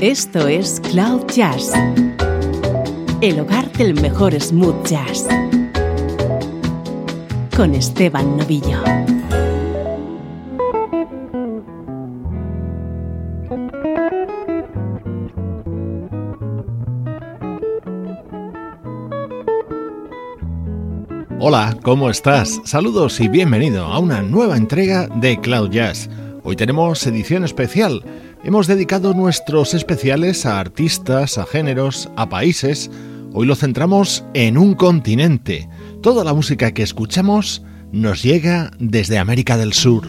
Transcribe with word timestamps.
Esto 0.00 0.46
es 0.46 0.80
Cloud 0.92 1.26
Jazz, 1.34 1.72
el 3.20 3.40
hogar 3.40 3.72
del 3.72 4.00
mejor 4.00 4.32
smooth 4.40 4.86
jazz, 4.86 5.26
con 7.56 7.74
Esteban 7.74 8.36
Novillo. 8.36 8.78
Hola, 21.40 21.76
¿cómo 21.82 22.08
estás? 22.08 22.60
Saludos 22.64 23.18
y 23.18 23.26
bienvenido 23.26 23.84
a 23.86 23.98
una 23.98 24.22
nueva 24.22 24.56
entrega 24.56 25.08
de 25.08 25.40
Cloud 25.40 25.70
Jazz. 25.70 26.08
Hoy 26.44 26.54
tenemos 26.54 27.04
edición 27.04 27.42
especial 27.44 28.04
Hemos 28.44 28.68
dedicado 28.68 29.14
nuestros 29.14 29.74
especiales 29.74 30.46
a 30.46 30.60
artistas, 30.60 31.38
a 31.38 31.44
géneros, 31.44 32.08
a 32.16 32.28
países. 32.28 32.88
Hoy 33.32 33.46
lo 33.46 33.56
centramos 33.56 34.24
en 34.32 34.56
un 34.56 34.74
continente. 34.74 35.68
Toda 36.02 36.22
la 36.22 36.32
música 36.32 36.72
que 36.72 36.84
escuchamos 36.84 37.62
nos 37.90 38.22
llega 38.22 38.70
desde 38.78 39.18
América 39.18 39.56
del 39.56 39.72
Sur. 39.72 40.04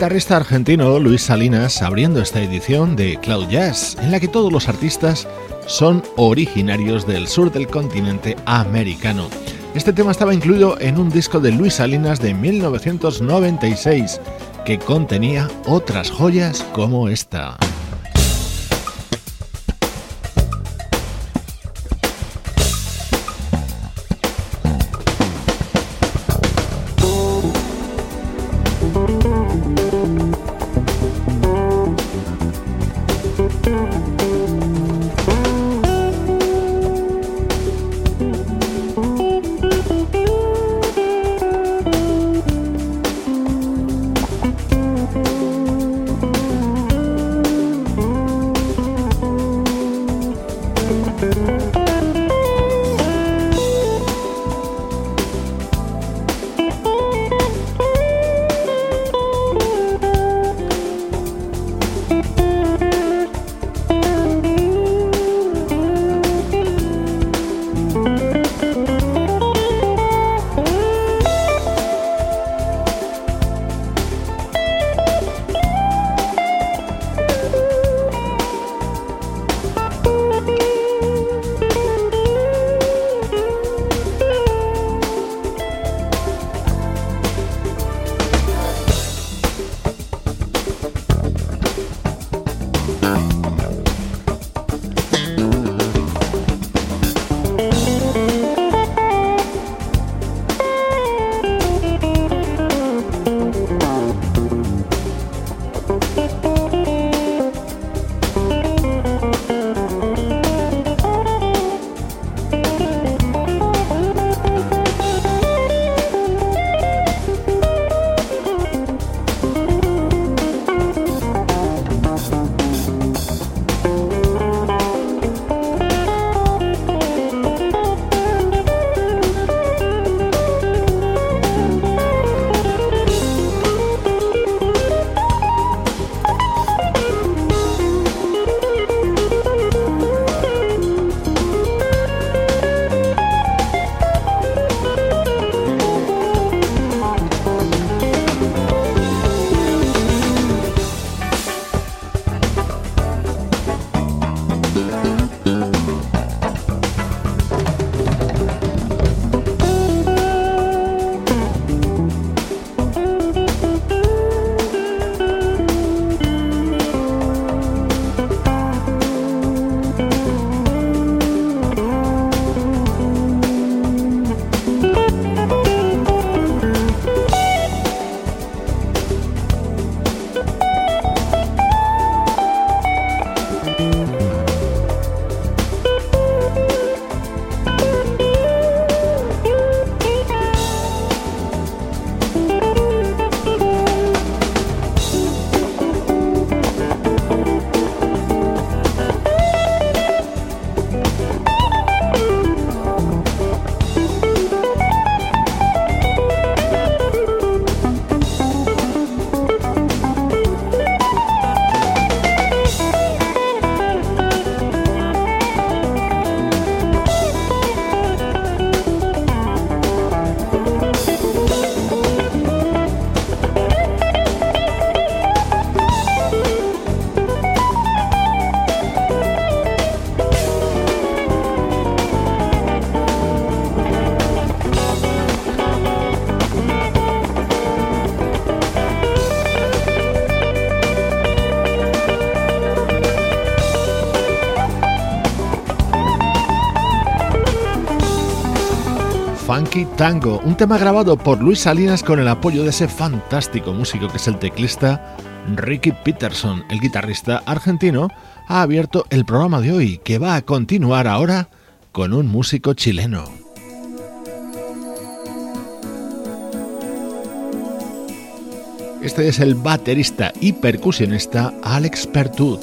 Guitarrista 0.00 0.38
argentino 0.38 0.98
Luis 0.98 1.20
Salinas 1.20 1.82
abriendo 1.82 2.22
esta 2.22 2.40
edición 2.40 2.96
de 2.96 3.18
Cloud 3.20 3.50
Jazz, 3.50 3.98
en 4.00 4.10
la 4.10 4.18
que 4.18 4.28
todos 4.28 4.50
los 4.50 4.66
artistas 4.66 5.28
son 5.66 6.02
originarios 6.16 7.06
del 7.06 7.28
sur 7.28 7.52
del 7.52 7.66
continente 7.66 8.34
americano. 8.46 9.28
Este 9.74 9.92
tema 9.92 10.12
estaba 10.12 10.32
incluido 10.32 10.80
en 10.80 10.98
un 10.98 11.10
disco 11.10 11.38
de 11.38 11.52
Luis 11.52 11.74
Salinas 11.74 12.18
de 12.18 12.32
1996 12.32 14.22
que 14.64 14.78
contenía 14.78 15.50
otras 15.66 16.10
joyas 16.10 16.64
como 16.72 17.10
esta. 17.10 17.58
Tango, 249.96 250.40
un 250.44 250.56
tema 250.56 250.78
grabado 250.78 251.16
por 251.16 251.42
Luis 251.42 251.60
Salinas 251.60 252.02
con 252.02 252.18
el 252.18 252.28
apoyo 252.28 252.62
de 252.62 252.70
ese 252.70 252.88
fantástico 252.88 253.72
músico 253.72 254.08
que 254.08 254.16
es 254.16 254.28
el 254.28 254.38
teclista 254.38 255.16
Ricky 255.56 255.92
Peterson, 255.92 256.64
el 256.70 256.80
guitarrista 256.80 257.42
argentino, 257.46 258.08
ha 258.48 258.62
abierto 258.62 259.04
el 259.10 259.24
programa 259.24 259.60
de 259.60 259.72
hoy 259.72 259.98
que 259.98 260.18
va 260.18 260.34
a 260.34 260.42
continuar 260.42 261.06
ahora 261.06 261.48
con 261.92 262.12
un 262.12 262.26
músico 262.26 262.74
chileno. 262.74 263.24
Este 269.02 269.28
es 269.28 269.40
el 269.40 269.54
baterista 269.54 270.32
y 270.40 270.52
percusionista 270.52 271.54
Alex 271.62 272.06
Pertut. 272.06 272.60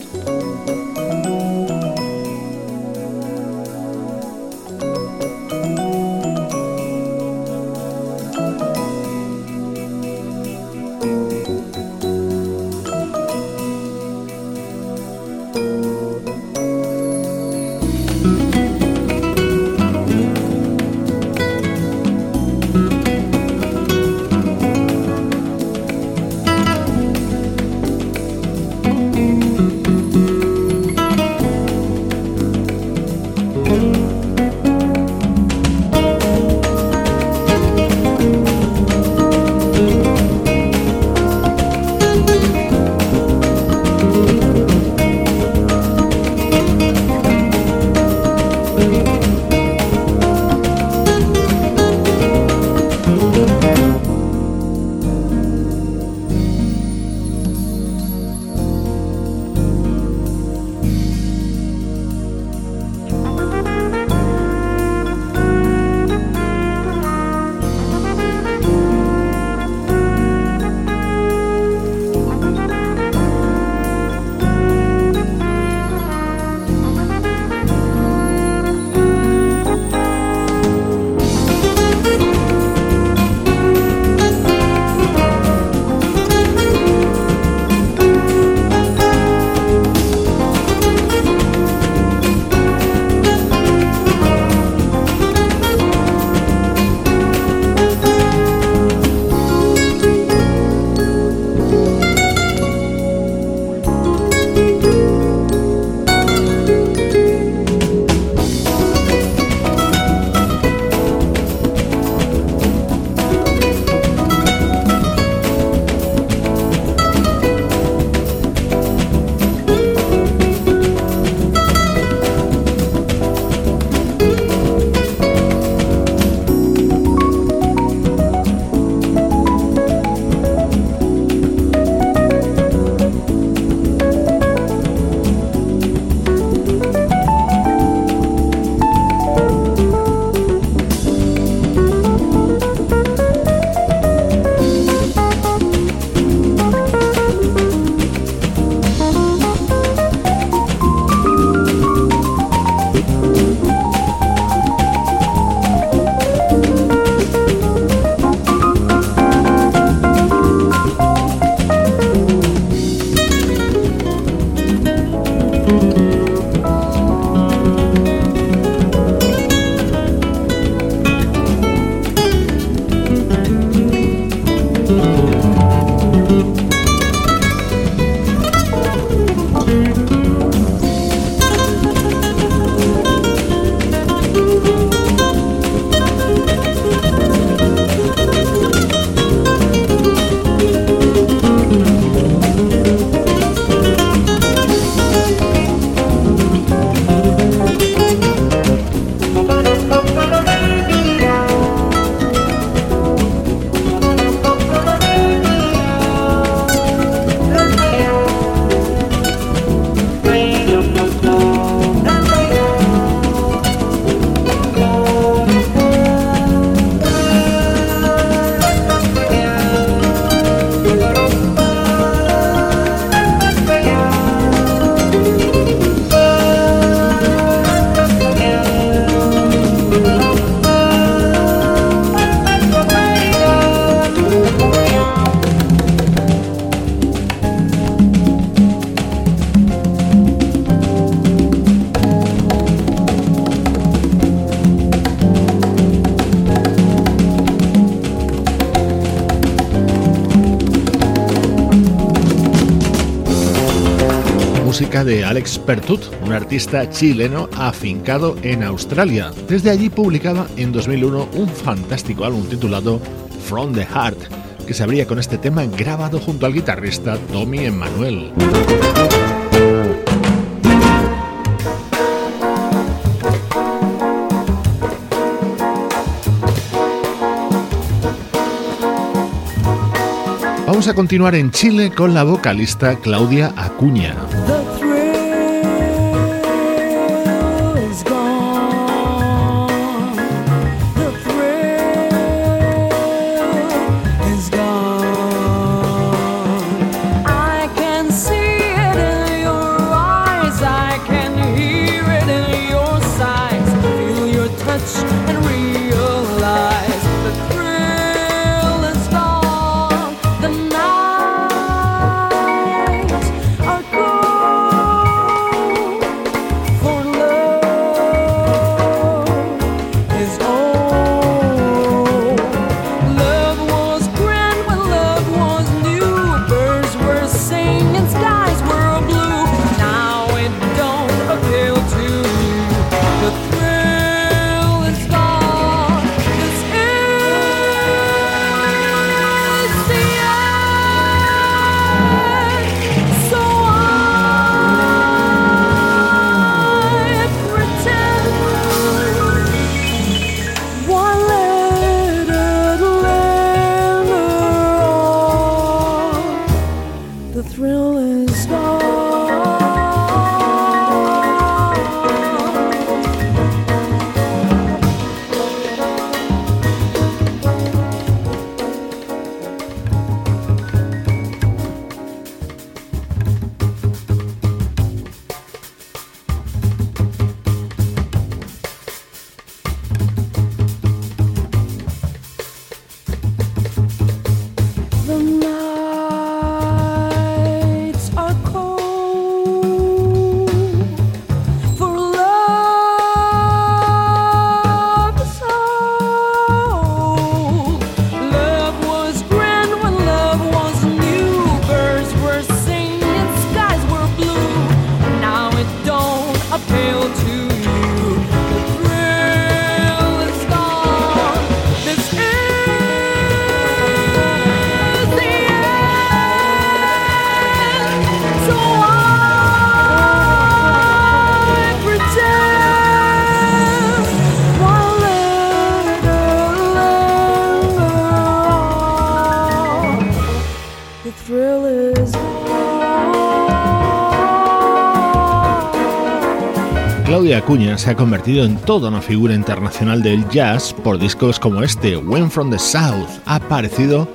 De 255.07 255.23
Alex 255.23 255.57
Pertut, 255.59 256.01
un 256.21 256.33
artista 256.33 256.89
chileno 256.89 257.47
afincado 257.55 258.35
en 258.41 258.61
Australia. 258.61 259.31
Desde 259.47 259.69
allí 259.69 259.89
publicaba 259.89 260.47
en 260.57 260.73
2001 260.73 261.29
un 261.33 261.47
fantástico 261.47 262.25
álbum 262.25 262.45
titulado 262.45 262.99
From 263.47 263.73
the 263.73 263.85
Heart, 263.85 264.19
que 264.67 264.73
se 264.73 264.83
abría 264.83 265.07
con 265.07 265.17
este 265.17 265.37
tema 265.37 265.63
grabado 265.63 266.19
junto 266.19 266.45
al 266.45 266.51
guitarrista 266.51 267.17
Tommy 267.31 267.59
Emmanuel. 267.59 268.33
Vamos 280.65 280.89
a 280.89 280.93
continuar 280.93 281.33
en 281.35 281.49
Chile 281.51 281.91
con 281.95 282.13
la 282.13 282.23
vocalista 282.23 282.97
Claudia 282.97 283.53
Acuña. 283.55 284.15
Acuña 437.17 437.80
se 437.80 437.89
ha 437.89 437.95
convertido 437.95 438.45
en 438.45 438.58
toda 438.58 438.89
una 438.89 439.01
figura 439.01 439.34
internacional 439.34 440.03
del 440.03 440.30
jazz 440.30 440.71
por 440.71 440.99
discos 440.99 441.39
como 441.39 441.63
este, 441.63 441.97
When 441.97 442.30
from 442.30 442.51
the 442.51 442.60
South, 442.60 443.10
aparecido 443.25 444.08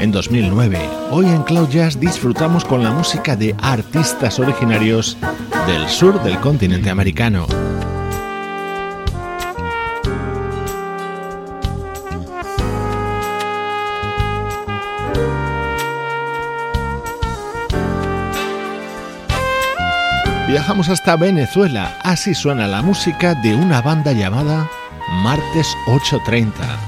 en 0.00 0.10
2009. 0.10 0.78
Hoy 1.12 1.26
en 1.26 1.44
Cloud 1.44 1.68
Jazz 1.68 2.00
disfrutamos 2.00 2.64
con 2.64 2.82
la 2.82 2.90
música 2.90 3.36
de 3.36 3.54
artistas 3.62 4.40
originarios 4.40 5.16
del 5.68 5.88
sur 5.88 6.20
del 6.24 6.40
continente 6.40 6.90
americano. 6.90 7.46
Viajamos 20.68 20.90
hasta 20.90 21.16
Venezuela, 21.16 21.96
así 22.02 22.34
suena 22.34 22.66
la 22.66 22.82
música 22.82 23.34
de 23.34 23.54
una 23.54 23.80
banda 23.80 24.12
llamada 24.12 24.68
Martes 25.22 25.66
830. 25.86 26.87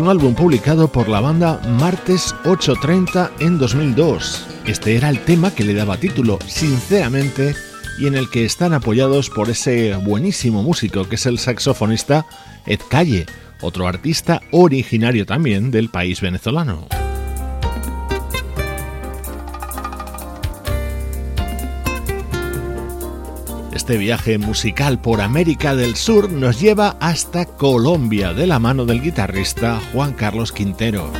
Un 0.00 0.08
álbum 0.08 0.34
publicado 0.34 0.88
por 0.88 1.08
la 1.08 1.20
banda 1.20 1.60
Martes 1.78 2.34
830 2.44 3.32
en 3.40 3.58
2002. 3.58 4.46
Este 4.66 4.96
era 4.96 5.10
el 5.10 5.20
tema 5.20 5.54
que 5.54 5.64
le 5.64 5.74
daba 5.74 5.98
título, 5.98 6.38
sinceramente, 6.46 7.54
y 7.98 8.06
en 8.06 8.14
el 8.14 8.30
que 8.30 8.44
están 8.44 8.72
apoyados 8.72 9.28
por 9.30 9.50
ese 9.50 9.94
buenísimo 9.96 10.62
músico 10.62 11.08
que 11.08 11.16
es 11.16 11.26
el 11.26 11.38
saxofonista 11.38 12.26
Ed 12.66 12.80
Calle, 12.88 13.26
otro 13.60 13.86
artista 13.86 14.40
originario 14.50 15.26
también 15.26 15.70
del 15.70 15.88
país 15.88 16.20
venezolano. 16.20 16.99
Este 23.90 23.98
viaje 23.98 24.38
musical 24.38 25.00
por 25.00 25.20
América 25.20 25.74
del 25.74 25.96
Sur 25.96 26.30
nos 26.30 26.60
lleva 26.60 26.96
hasta 27.00 27.44
Colombia 27.44 28.32
de 28.32 28.46
la 28.46 28.60
mano 28.60 28.84
del 28.84 29.02
guitarrista 29.02 29.80
Juan 29.92 30.12
Carlos 30.12 30.52
Quintero. 30.52 31.10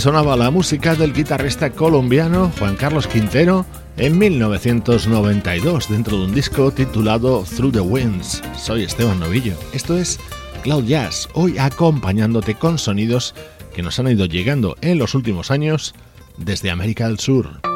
Sonaba 0.00 0.36
la 0.36 0.50
música 0.50 0.94
del 0.94 1.12
guitarrista 1.12 1.70
colombiano 1.70 2.50
Juan 2.58 2.74
Carlos 2.74 3.06
Quintero 3.06 3.64
en 3.96 4.18
1992 4.18 5.88
dentro 5.88 6.18
de 6.18 6.24
un 6.24 6.34
disco 6.34 6.72
titulado 6.72 7.44
Through 7.44 7.72
the 7.72 7.80
Winds. 7.80 8.42
Soy 8.56 8.82
Esteban 8.82 9.20
Novillo. 9.20 9.54
Esto 9.72 9.96
es 9.96 10.18
Cloud 10.62 10.84
Jazz, 10.84 11.28
hoy 11.34 11.58
acompañándote 11.58 12.56
con 12.56 12.78
sonidos 12.78 13.34
que 13.74 13.82
nos 13.82 13.98
han 13.98 14.08
ido 14.08 14.26
llegando 14.26 14.76
en 14.80 14.98
los 14.98 15.14
últimos 15.14 15.50
años 15.50 15.94
desde 16.38 16.70
América 16.70 17.06
del 17.06 17.18
Sur. 17.20 17.73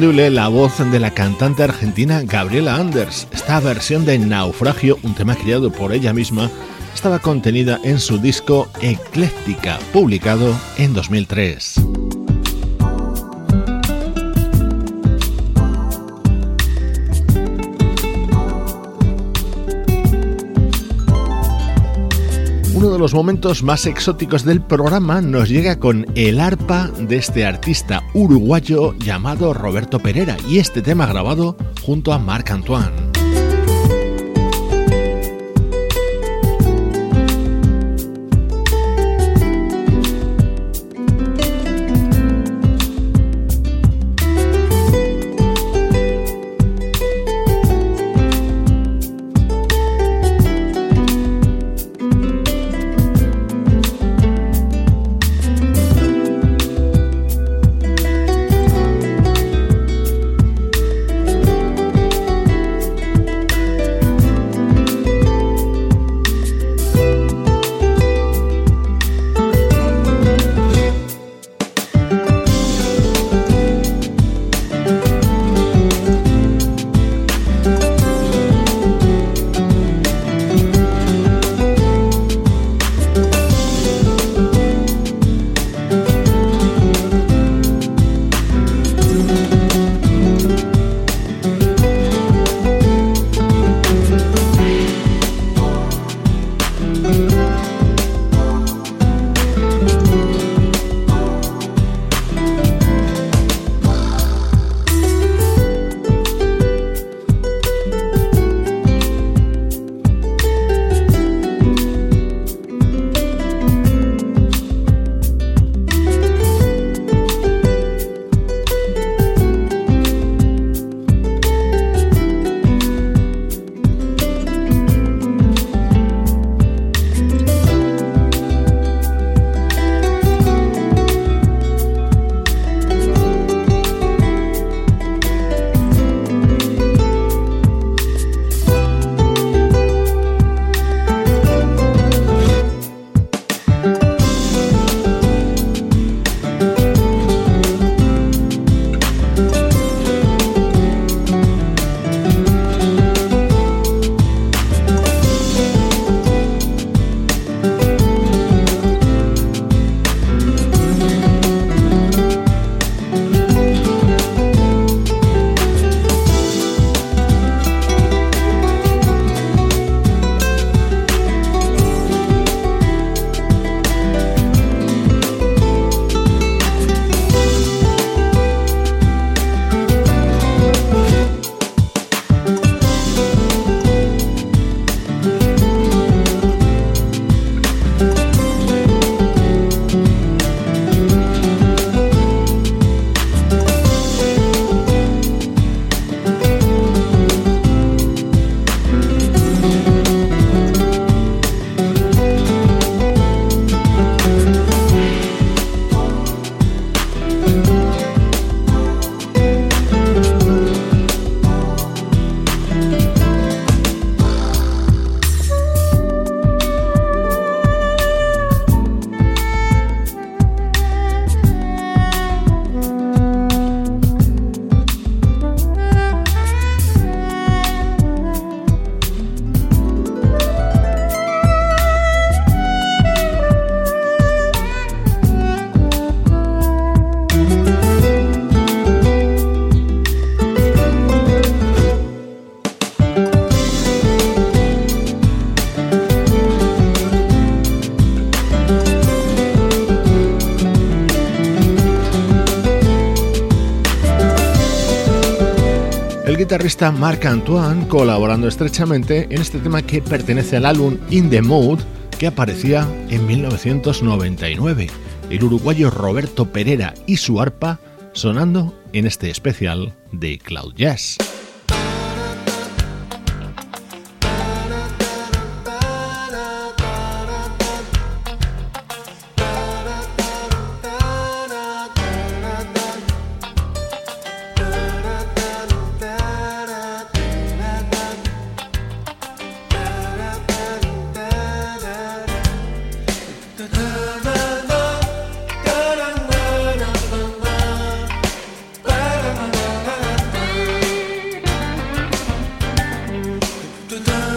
La 0.00 0.48
voz 0.48 0.78
de 0.78 1.00
la 1.00 1.10
cantante 1.10 1.62
argentina 1.62 2.20
Gabriela 2.22 2.76
Anders. 2.76 3.26
Esta 3.32 3.60
versión 3.60 4.04
de 4.04 4.18
Naufragio, 4.18 4.98
un 5.02 5.14
tema 5.14 5.34
creado 5.34 5.72
por 5.72 5.92
ella 5.92 6.12
misma, 6.12 6.50
estaba 6.94 7.18
contenida 7.18 7.80
en 7.82 7.98
su 7.98 8.18
disco 8.18 8.68
Ecléctica, 8.82 9.78
publicado 9.94 10.54
en 10.76 10.92
2003. 10.92 11.85
De 22.96 23.00
los 23.00 23.12
momentos 23.12 23.62
más 23.62 23.84
exóticos 23.84 24.42
del 24.42 24.62
programa 24.62 25.20
nos 25.20 25.50
llega 25.50 25.78
con 25.78 26.06
el 26.14 26.40
arpa 26.40 26.90
de 26.98 27.16
este 27.16 27.44
artista 27.44 28.02
uruguayo 28.14 28.94
llamado 28.98 29.52
Roberto 29.52 29.98
Pereira 29.98 30.38
y 30.48 30.60
este 30.60 30.80
tema 30.80 31.04
grabado 31.04 31.58
junto 31.82 32.14
a 32.14 32.18
Marc 32.18 32.50
Antoine. 32.50 33.05
Guitarrista 256.56 256.90
Marc 256.90 257.26
Antoine 257.26 257.86
colaborando 257.86 258.48
estrechamente 258.48 259.26
en 259.28 259.42
este 259.42 259.58
tema 259.58 259.82
que 259.82 260.00
pertenece 260.00 260.56
al 260.56 260.64
álbum 260.64 260.96
In 261.10 261.28
the 261.28 261.42
Mood 261.42 261.80
que 262.18 262.26
aparecía 262.26 262.88
en 263.10 263.26
1999. 263.26 264.86
El 265.28 265.44
uruguayo 265.44 265.90
Roberto 265.90 266.46
Pereira 266.46 266.94
y 267.04 267.18
su 267.18 267.42
arpa 267.42 267.78
sonando 268.14 268.74
en 268.94 269.06
este 269.06 269.28
especial 269.28 269.92
de 270.12 270.38
Cloud 270.38 270.72
Jazz. 270.74 271.18
the 303.98 304.10
time. 304.10 304.35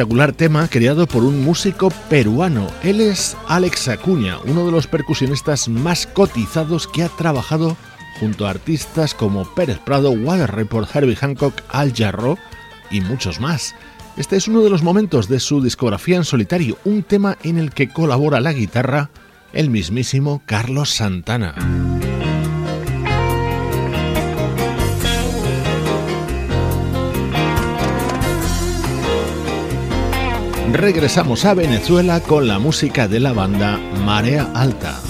Espectacular 0.00 0.32
tema 0.32 0.66
creado 0.66 1.06
por 1.06 1.24
un 1.24 1.44
músico 1.44 1.90
peruano. 2.08 2.66
Él 2.82 3.02
es 3.02 3.36
Alex 3.48 3.88
Acuña, 3.88 4.38
uno 4.46 4.64
de 4.64 4.72
los 4.72 4.86
percusionistas 4.86 5.68
más 5.68 6.06
cotizados 6.06 6.88
que 6.88 7.02
ha 7.02 7.10
trabajado 7.10 7.76
junto 8.18 8.46
a 8.46 8.50
artistas 8.50 9.12
como 9.12 9.44
Pérez 9.54 9.78
Prado, 9.78 10.10
Water 10.12 10.50
Report, 10.52 10.88
Herbie 10.96 11.16
Hancock, 11.16 11.52
Al 11.68 11.92
Jarro 11.92 12.38
y 12.90 13.02
muchos 13.02 13.40
más. 13.40 13.74
Este 14.16 14.36
es 14.36 14.48
uno 14.48 14.62
de 14.62 14.70
los 14.70 14.82
momentos 14.82 15.28
de 15.28 15.38
su 15.38 15.60
discografía 15.60 16.16
en 16.16 16.24
solitario, 16.24 16.78
un 16.86 17.02
tema 17.02 17.36
en 17.42 17.58
el 17.58 17.70
que 17.70 17.90
colabora 17.90 18.40
la 18.40 18.54
guitarra 18.54 19.10
el 19.52 19.68
mismísimo 19.68 20.40
Carlos 20.46 20.88
Santana. 20.88 21.79
Regresamos 30.72 31.44
a 31.44 31.54
Venezuela 31.54 32.20
con 32.20 32.46
la 32.46 32.58
música 32.58 33.08
de 33.08 33.20
la 33.20 33.32
banda 33.32 33.78
Marea 34.04 34.50
Alta. 34.54 35.09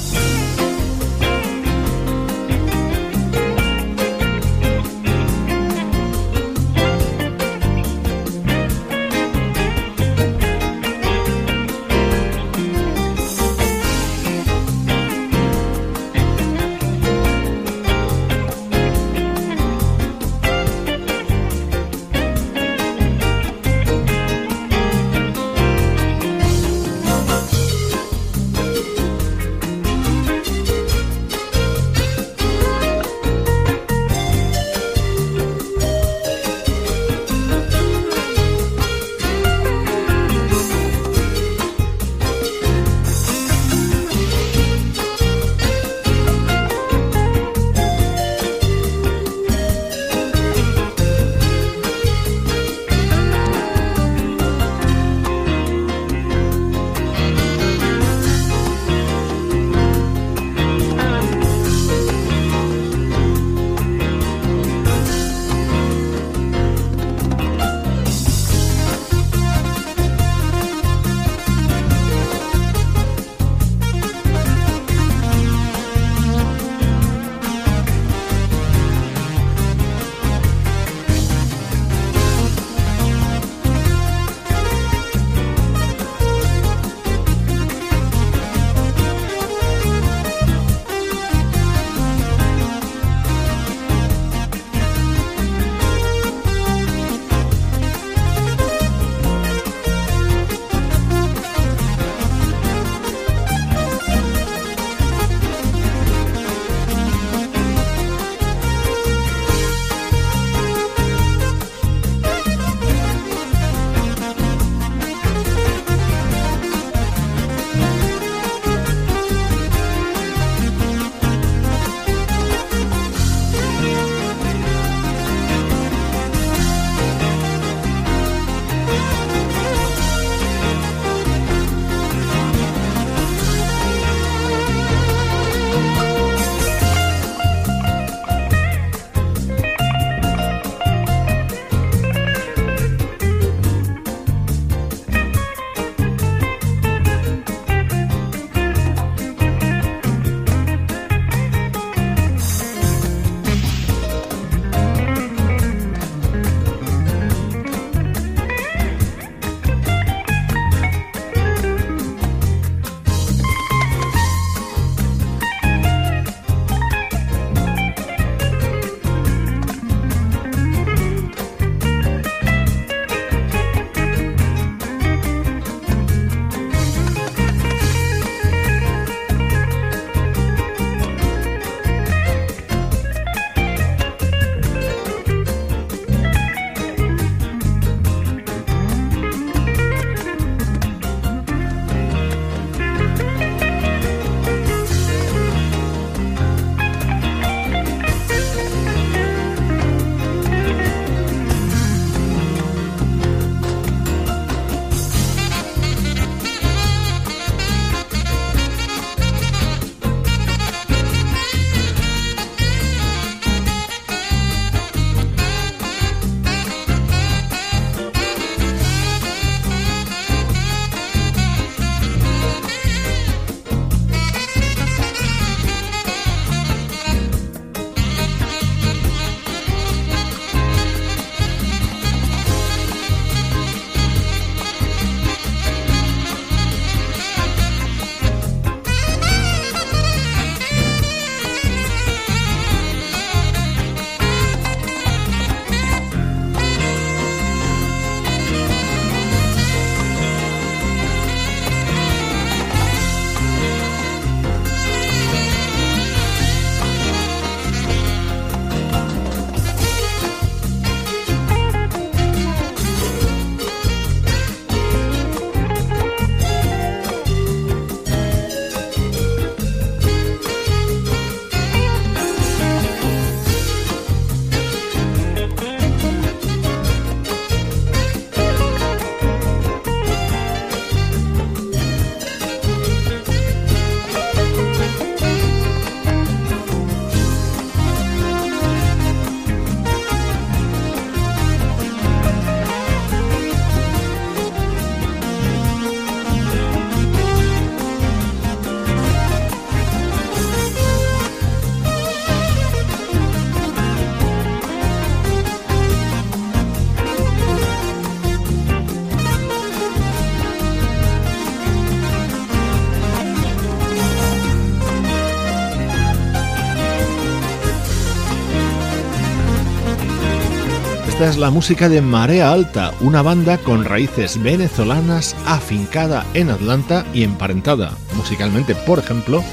Esta 321.21 321.33
es 321.33 321.37
la 321.37 321.51
música 321.51 321.91
de 321.91 322.01
Marea 322.01 322.51
Alta, 322.51 322.95
una 323.01 323.21
banda 323.21 323.59
con 323.59 323.85
raíces 323.85 324.43
venezolanas 324.43 325.37
afincada 325.45 326.25
en 326.33 326.49
Atlanta 326.49 327.05
y 327.13 327.25
emparentada 327.25 327.95
musicalmente, 328.15 328.75
por 328.75 329.01
ejemplo, 329.01 329.45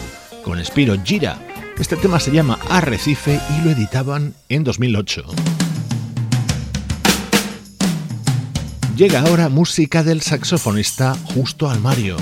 con 0.46 0.64
Spiro 0.64 0.96
Gira. 1.04 1.38
Este 1.78 1.98
tema 1.98 2.22
se 2.22 2.32
llama 2.32 2.58
Arrecife 2.70 3.42
y 3.58 3.66
lo 3.66 3.72
editaban 3.72 4.34
en 4.48 4.64
2008. 4.64 5.26
Llega 8.96 9.20
ahora 9.20 9.50
música 9.50 10.04
del 10.04 10.22
saxofonista 10.22 11.18
Justo 11.36 11.70
Almario. 11.70 12.16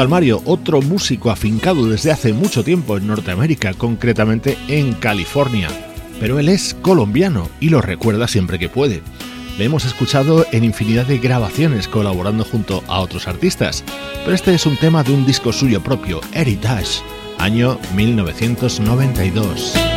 Al 0.00 0.08
Mario, 0.08 0.42
otro 0.46 0.80
músico 0.80 1.30
afincado 1.30 1.86
desde 1.86 2.10
hace 2.10 2.32
mucho 2.32 2.64
tiempo 2.64 2.96
en 2.96 3.06
Norteamérica, 3.06 3.74
concretamente 3.74 4.56
en 4.68 4.94
California. 4.94 5.68
Pero 6.18 6.38
él 6.38 6.48
es 6.48 6.74
colombiano 6.80 7.50
y 7.60 7.68
lo 7.68 7.82
recuerda 7.82 8.26
siempre 8.26 8.58
que 8.58 8.68
puede. 8.68 9.02
Le 9.58 9.64
hemos 9.64 9.84
escuchado 9.84 10.46
en 10.50 10.64
infinidad 10.64 11.06
de 11.06 11.18
grabaciones 11.18 11.88
colaborando 11.88 12.44
junto 12.44 12.82
a 12.86 13.00
otros 13.00 13.28
artistas, 13.28 13.84
pero 14.24 14.34
este 14.34 14.54
es 14.54 14.64
un 14.66 14.76
tema 14.76 15.02
de 15.02 15.12
un 15.12 15.26
disco 15.26 15.52
suyo 15.52 15.82
propio, 15.82 16.20
Heritage, 16.32 17.02
año 17.38 17.78
1992. 17.94 19.91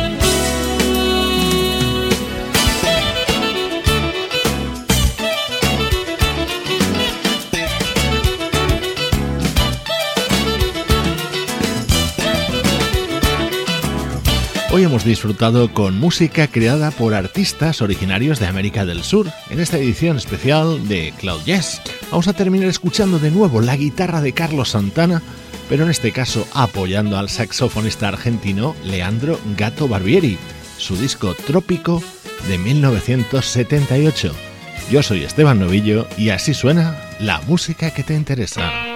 Hoy 14.76 14.84
hemos 14.84 15.06
disfrutado 15.06 15.72
con 15.72 15.98
música 15.98 16.48
creada 16.48 16.90
por 16.90 17.14
artistas 17.14 17.80
originarios 17.80 18.38
de 18.40 18.46
América 18.46 18.84
del 18.84 19.04
Sur, 19.04 19.26
en 19.48 19.58
esta 19.58 19.78
edición 19.78 20.18
especial 20.18 20.86
de 20.86 21.14
Cloud 21.18 21.40
Jazz. 21.46 21.80
Vamos 22.10 22.28
a 22.28 22.34
terminar 22.34 22.68
escuchando 22.68 23.18
de 23.18 23.30
nuevo 23.30 23.62
la 23.62 23.74
guitarra 23.74 24.20
de 24.20 24.34
Carlos 24.34 24.72
Santana, 24.72 25.22
pero 25.70 25.84
en 25.84 25.90
este 25.90 26.12
caso 26.12 26.46
apoyando 26.52 27.16
al 27.16 27.30
saxofonista 27.30 28.08
argentino 28.08 28.76
Leandro 28.84 29.40
Gato 29.56 29.88
Barbieri, 29.88 30.36
su 30.76 30.94
disco 30.98 31.32
Trópico 31.46 32.02
de 32.46 32.58
1978. 32.58 34.34
Yo 34.90 35.02
soy 35.02 35.22
Esteban 35.24 35.58
Novillo 35.58 36.06
y 36.18 36.28
así 36.28 36.52
suena 36.52 37.00
la 37.18 37.40
música 37.46 37.92
que 37.92 38.02
te 38.02 38.12
interesa. 38.12 38.95